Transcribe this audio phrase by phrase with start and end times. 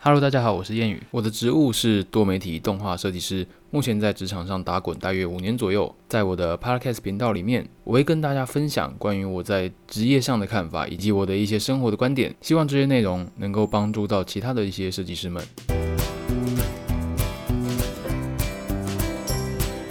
[0.00, 1.02] Hello，大家好，我是谚语。
[1.10, 5.92] 我的职务是多媒体动画设计师，目前在职场上打滚大约五年左右。
[6.06, 12.32] 在我的 Podcast 频道里面，我会跟大家分享关于我在职业上的看法，以及我的一些生活的观点。
[12.40, 15.44] 希望这些内容能够帮助到其他的一些设计师们。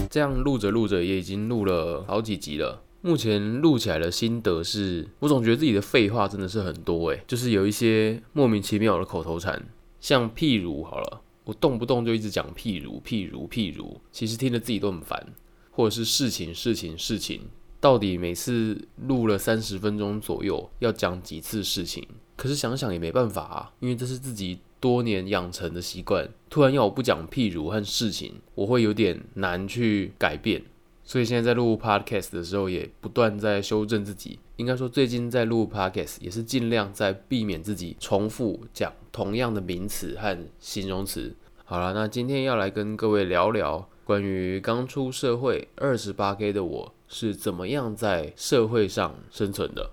[0.10, 2.82] 这样录着录着，也已经录了好几集了。
[3.02, 9.62] 目前录起来的心得是，我总觉得自己的废话真的是很多诶，就是有一些莫名其妙的口头禅。
[10.08, 15.22] 像譬如好了，我动不动就一直讲譬如譬如譬如，其实听着自己都很烦，
[15.70, 17.42] 或者是事情事情事情，
[17.82, 22.08] 到底每次录了三十分钟左右要讲几次事情？
[22.38, 30.64] 可是想想也没办法啊，因为这是自己多年养成的习惯，突然要我不讲譬如和事情，我会有点难去改变。
[31.04, 34.40] 所以现在在录 podcast 的时候，也不断在修正自己。
[34.58, 41.36] 应该说，最近在录 podcast 也是尽量在避免自己重复讲同样的名词和形容词。
[41.64, 49.92] 好了，那今天要来跟各位聊聊关于刚出社会二十八 K 的我是怎么样在社会上生存的。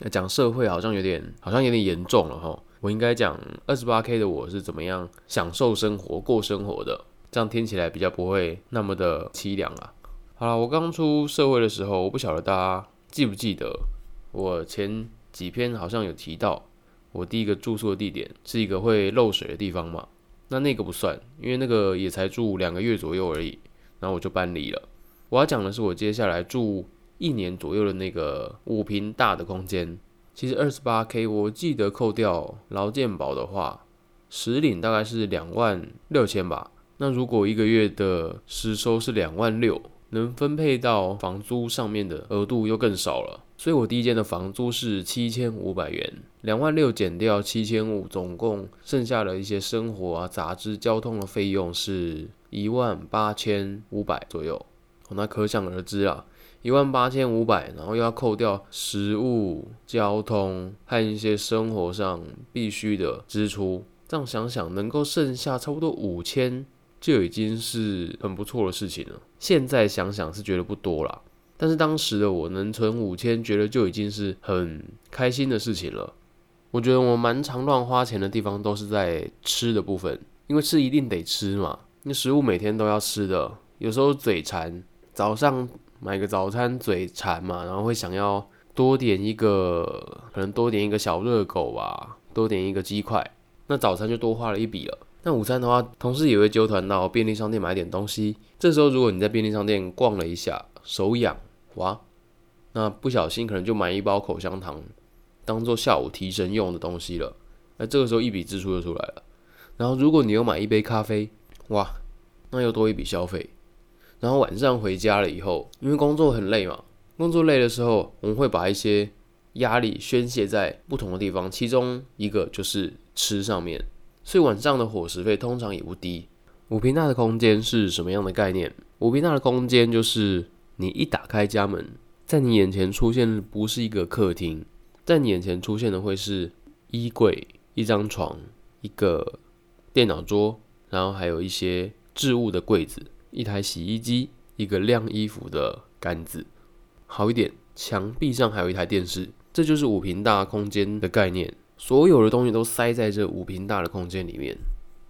[0.00, 2.60] 那讲社会好像有点好像有点严重了哈。
[2.80, 9.94] 我应该讲二十八 K 的我是怎么样享受生活、过生活的，这样听起来比较不会那么的凄凉啊。
[10.34, 13.70] 好了，我刚出社会的时候，我不晓得大家记不记得，
[14.32, 16.66] 我前几篇好像有提到，
[17.12, 20.08] 我第一个住宿的地点是一个会漏水的地方嘛？
[20.48, 23.58] 那那个不算，因为那个也才住两个月左右而已，
[24.00, 24.88] 然后我就搬离了。
[25.28, 26.86] 我要讲的是我接下来住
[27.18, 29.98] 一年左右的那个五平大的空间，
[30.34, 33.84] 其实二十八 K，我记得扣掉劳健保的话，
[34.28, 36.70] 实领大概是两万六千吧。
[36.96, 39.80] 那如果一个月的实收是两万六。
[40.12, 54.66] 能分配到房租上面的额度又更少了，所以我第一间的房租是七千五百元，两万六减掉七千五，总共剩下的一些生活啊、杂志、交通的费用是一万八千五百左右。
[55.14, 56.26] 那可想而知啊，
[56.60, 62.22] 一万八千五百，然后又要扣掉食物、交通和一些生活上
[62.52, 66.66] 必须的支出，这样想想，能够剩下差不多五千。
[67.02, 69.20] 就已经是很不错的事情了。
[69.40, 71.20] 现在想想是觉得不多啦，
[71.56, 76.14] 但是当时的我能存五千，觉得就已经是很开心的事情了。
[76.70, 84.82] 我觉得我蛮常乱花钱的地方都是在吃的部分，因为吃一定得吃嘛，那食物每天都要吃的，有时候嘴馋，
[85.12, 93.28] 早上买个早餐嘴馋嘛，然后会想要多点一个，可能多点一个小热狗吧，多点一个鸡块，
[93.66, 94.98] 那早餐就多花了一笔了。
[95.24, 98.36] 那午餐的话，同事也会揪团到便利商店买点东西。
[98.58, 101.36] 这时候，如果你在便利商店逛了一下，手痒
[101.76, 102.00] 哇，
[102.72, 104.82] 那不小心可能就买一包口香糖，
[105.44, 107.36] 当做下午提神用的东西了。
[107.76, 109.22] 那这个时候一笔支出就出来了。
[109.76, 111.30] 然后，如果你又买一杯咖啡，
[111.68, 111.88] 哇，
[112.50, 113.50] 那又多一笔消费。
[114.18, 116.82] 然后晚上回家了以后，因为工作很累嘛，
[117.16, 119.08] 工作累的时候，我们会把一些
[119.54, 123.80] 压力宣泄在不同的地方，其中一个就是吃上面。
[124.24, 126.28] 所以晚上的伙食费通常也不低。
[126.68, 128.74] 五平大的空间是什么样的概念？
[129.00, 131.90] 五平大的空间就是你一打开家门，
[132.24, 134.64] 在你眼前出现的不是一个客厅，
[135.04, 136.52] 在你眼前出现的会是
[136.90, 138.38] 衣柜、一张床、
[138.80, 139.38] 一个
[139.92, 140.58] 电脑桌，
[140.88, 146.46] 然后还有一些置物的柜子、一台洗衣机、一个晾衣服的杆子。
[147.06, 149.28] 好一点，墙壁上还有一台电视。
[149.52, 151.52] 这就是五平大空间的概念。
[151.84, 154.56] 所有的东西都塞在这五平大的空间里面。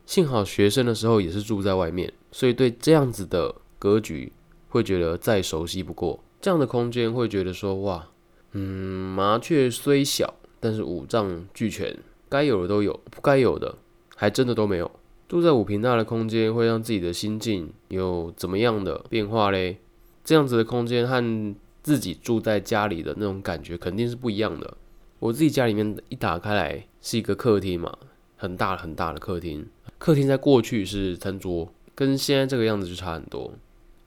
[0.07, 4.33] 幸好学生的时候也是住在外面，所以对这样子的格局
[4.71, 6.19] 会觉得再熟悉不过。
[6.41, 8.09] 这样的空间会觉得说，哇，
[8.53, 11.95] 嗯，麻雀虽小，但是五脏俱全，
[12.31, 13.77] 该有的都有，不该有的
[14.17, 14.91] 还真的都没有。
[15.29, 19.77] 住在五平大的空间会让自己的心境有怎么样的变化嘞？
[20.25, 24.79] 这样子的空间和自己住在家里的那种感觉肯定是不一样的。
[25.23, 27.97] 我自己家里面一打开来是一个客厅嘛，
[28.37, 29.65] 很大很大的客厅。
[29.97, 33.53] 客厅在过去是餐桌，跟现在这个样子就差很多。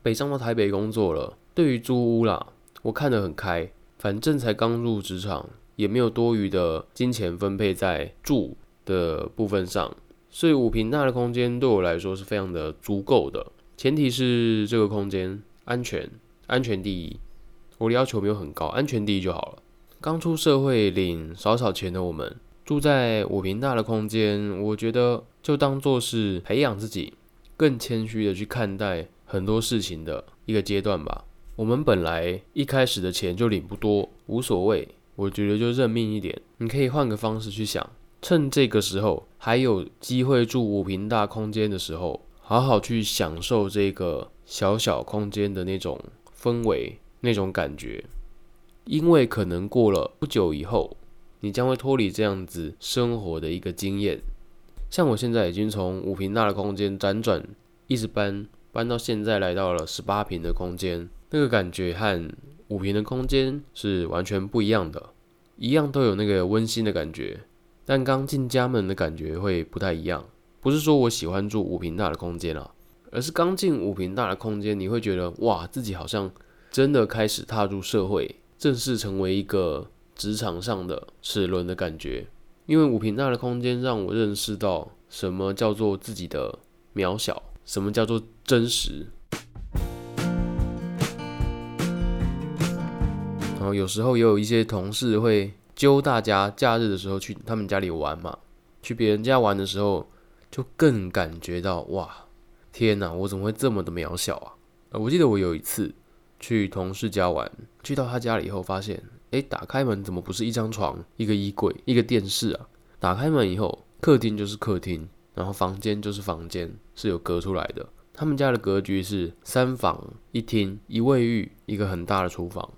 [0.04, 2.48] 北上到台北工作了，对于租屋啦，
[2.82, 3.72] 我看得很开。
[3.98, 9.96] 反正才刚入职场，也没有多余的金钱分配在住的部分上，
[10.30, 13.54] 所以五平大的空间对我来说是非常的足够的。
[13.78, 16.10] 前提是这个空间安全，
[16.48, 17.18] 安全第一。
[17.78, 19.62] 我的要求没有很高，安全第一就好了。
[20.02, 27.14] 刚出社会领少少钱的我们，住在五平大的空间，我觉得就当做是培养自己
[27.58, 31.26] 更谦虚的去看待很多事情的一个阶段吧。
[31.56, 36.40] 我们本来一开始的钱就领不多，无所谓，我觉得就认命一点。
[36.58, 37.90] 你可以换个方式去想，
[38.22, 46.00] 趁这个时候还有机会住五平大空间的时候，好好去享受这个小小空间的那种
[46.38, 48.04] 氛围、那种感觉。
[48.86, 50.96] 因为可能过了不久以后，
[51.42, 54.20] 你将会脱离这样子生活的一个经验。
[54.90, 57.44] 像我现在已经从五平大的空间辗转，
[57.88, 62.30] 一直搬搬到现在来到了十八平的空间，那个感觉和
[62.68, 65.12] 五平的空间是完全不一样的。
[65.58, 67.42] 一样都有那个温馨的感觉，
[67.86, 70.26] 但刚进家门的感觉会不太一样。
[70.62, 72.72] 不是说我喜欢住五平大的空间啊，
[73.12, 76.32] 而是刚进五平大的空间，你会觉得哇，自己好像
[76.72, 82.28] 真的开始踏入社会，正式成为一个职场上的齿轮的感觉。
[82.66, 86.58] 因为五平大的空间让我认识到什么叫做自己的
[86.96, 89.06] 渺小，什么叫做真实。
[93.54, 98.38] 然后有时候也有一些同事会揪大家假日的时候去他们家里玩嘛，
[98.82, 100.08] 去别人家玩的时候，
[100.50, 102.26] 就更感觉到哇，
[102.72, 104.54] 天哪，我怎么会这么的渺小啊？
[105.00, 105.94] 我记得我有一次
[106.46, 107.52] 去同事家玩，
[107.82, 109.02] 去到他家里以后，发现，
[109.32, 112.68] 诶，打开门怎么不是一张床、一个衣柜、一个电视啊？
[113.00, 117.84] 打开门以后，客厅就是客厅，然后房间就是房间，是有隔出来的。
[118.14, 122.72] 他们家的格局是三房一厅一卫浴，一个很大的厨房。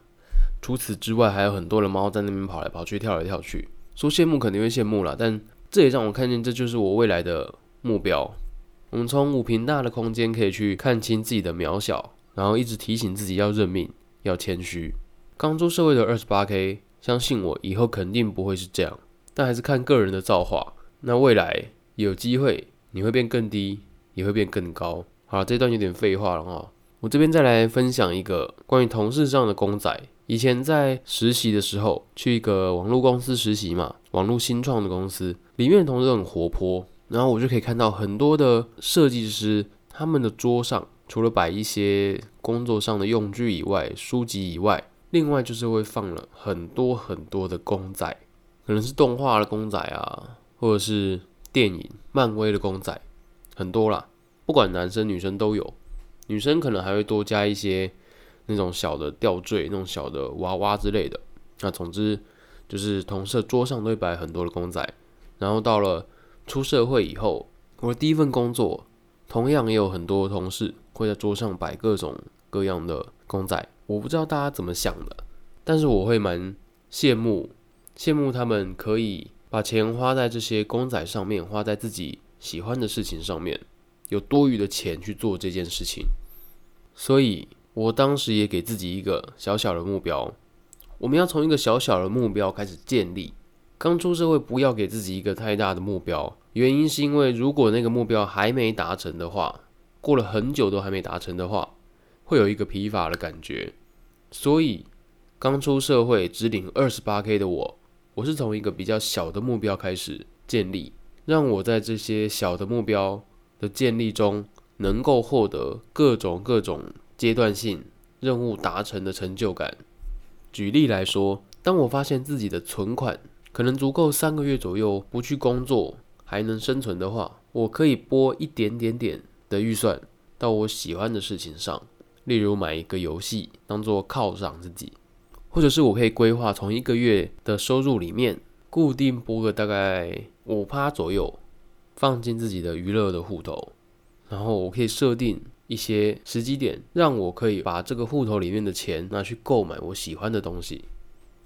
[0.62, 3.68] 除此之外，还有很多的猫在那边跑来跑去、跳来跳去。
[3.96, 8.34] 说羡慕肯定会羡慕了，但这也让我看见，这就是我未来的目标。
[8.92, 13.89] 我们从五平大的空间可以去看清自己的渺小，然后一直提醒自己要认命、
[14.22, 14.94] 要谦虚。
[15.36, 19.00] 刚出社会的二十八 K，相信我，以后肯定不会是这样。
[19.34, 20.74] 但还是看个人的造化。
[21.01, 23.80] 那未来有机会，你会变更低，
[24.13, 25.04] 也会变更高。
[25.25, 26.72] 好了，这段有点废话了哈。
[27.00, 30.00] 我这边再来分享一个关于同事上的公仔。
[30.28, 48.06] 以前在实习的时候，去一个网络公司实习嘛，网络新创的公司，里面的同事都很活泼，然后我就可以看到很多的设计师，他们的桌上除了摆一些工作上的用具以外，书籍以外，另外就是会放了很多很多的公仔，
[48.65, 51.19] 可能是动画的公仔啊，或者是
[51.51, 53.00] 电影漫威的公仔，
[53.56, 54.07] 很多啦，
[54.45, 55.74] 不管男生女生都有，
[56.27, 57.92] 女生可能还会多加一些。
[58.50, 61.19] 那种小的吊坠，那种小的娃娃之类的。
[61.59, 62.18] 那总之
[62.69, 64.94] 就是同事桌上都会摆很多的公仔。
[65.38, 66.06] 然后到了
[66.45, 67.50] 出社会以后，
[67.81, 68.86] 我的第一份工作
[69.27, 72.17] 同样也有很多同事会在桌上摆各种
[72.49, 73.67] 各样的公仔。
[73.85, 75.17] 我不知道大家怎么想的，
[75.63, 76.55] 但是我会蛮
[76.91, 77.49] 羡慕，
[77.95, 83.59] 羡慕他们可以把钱花在这些公仔上面，花在自己喜欢的事情上面，
[84.09, 86.05] 有多余的钱去做这件事情。
[86.94, 87.47] 所以。
[87.77, 90.33] 我当时也给自己一个小小的目标，
[90.97, 93.31] 我们要从一个小小的目标开始建立。
[93.77, 99.59] 刚出社会，不要给自己一个太大的目标，原因是因为如果那个目标还没达成的话，
[100.07, 101.74] 过了很久都还没达成的话，
[102.24, 103.74] 会有一个疲乏的感觉。
[104.31, 104.86] 所以，
[105.38, 107.77] 刚出社会只领二十八 K 的我，
[108.13, 110.94] 我是从一个比较小的目标开始建立，
[111.25, 113.21] 让我在这些小的目标
[113.59, 114.45] 的建立中，
[114.77, 116.86] 能够获得各种各种。
[117.18, 117.83] 阶段性
[118.21, 119.75] 任务达成的成就感。
[120.54, 123.19] 举例来说，当我发现自己的存款
[123.51, 129.99] 可能足够三个月左右不去工作还能生存的话，我可以拨一点点点的预算
[130.37, 131.81] 到我喜欢的事情上，
[132.23, 134.94] 例如买一个游戏当做犒赏自己，
[135.49, 138.39] 或者是我可以规划从一个月的收入里面
[138.69, 141.39] 固定拨个大概五趴左右
[141.95, 143.73] 放进自己的娱乐的户头，
[144.30, 145.42] 然后我可以设定。
[145.69, 150.85] 一些时机点，让我可以把这个户头里面的钱拿去购买我喜欢的东西。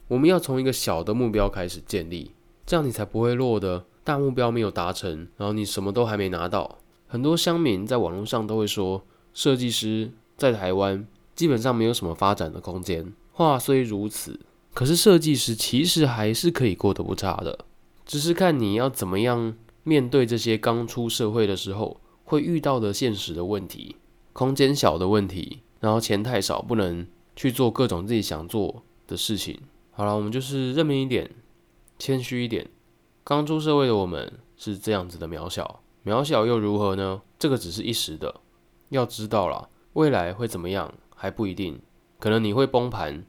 [0.08, 2.30] 我们要从一个小的目标开始建立，
[2.64, 6.78] 这样你才不会落得大目标没有达成，然后你什么都还没拿到。
[7.12, 9.04] 很多乡民在网络上都会说，
[9.34, 13.12] 设计师在台湾基本上没有什么发展的空间。
[13.34, 14.40] 话虽如此，
[14.74, 17.66] 可是设计师其实还是可以过得不差的，
[18.06, 19.54] 只是看你要怎么样
[19.84, 23.98] 面对这些刚出社会的时候会遇到的现实的问题。
[24.32, 29.60] 空间小的问题，然后钱太少，不能去做各种自己想做的事情。
[29.92, 31.30] 好了，我们就是认命一点，
[32.00, 32.70] 谦虚一点。
[33.26, 37.22] 刚出社会的我们是这样子的渺小，渺小又如何呢？
[37.38, 38.42] 这个只是一时的，
[38.90, 41.80] 要知道了，未来会怎么样还不一定。
[42.20, 43.24] 可能你会崩盘，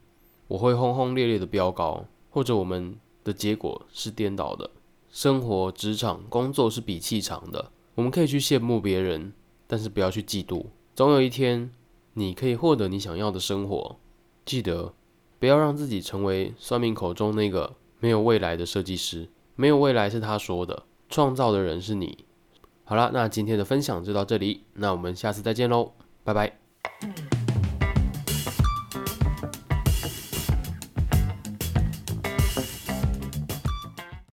[0.47, 4.69] 我会轰轰烈烈的飙高，或者我们的结果是颠倒的。
[5.09, 9.33] 生活、职场、工作是比气场的，我们可以去羡慕别人，
[9.67, 10.65] 但是不要去嫉妒。
[10.95, 11.71] 总有一天，
[12.13, 13.97] 你可以获得你想要的生活。
[14.45, 14.93] 记得，
[15.39, 19.29] 不要让自己成为算命口中那个没有未来的设计师。
[19.55, 22.25] 没有未来是他说的，创造的人是你。
[22.85, 27.32] 好了，那今天的分享就到这里，那我们下次再见喽，拜拜。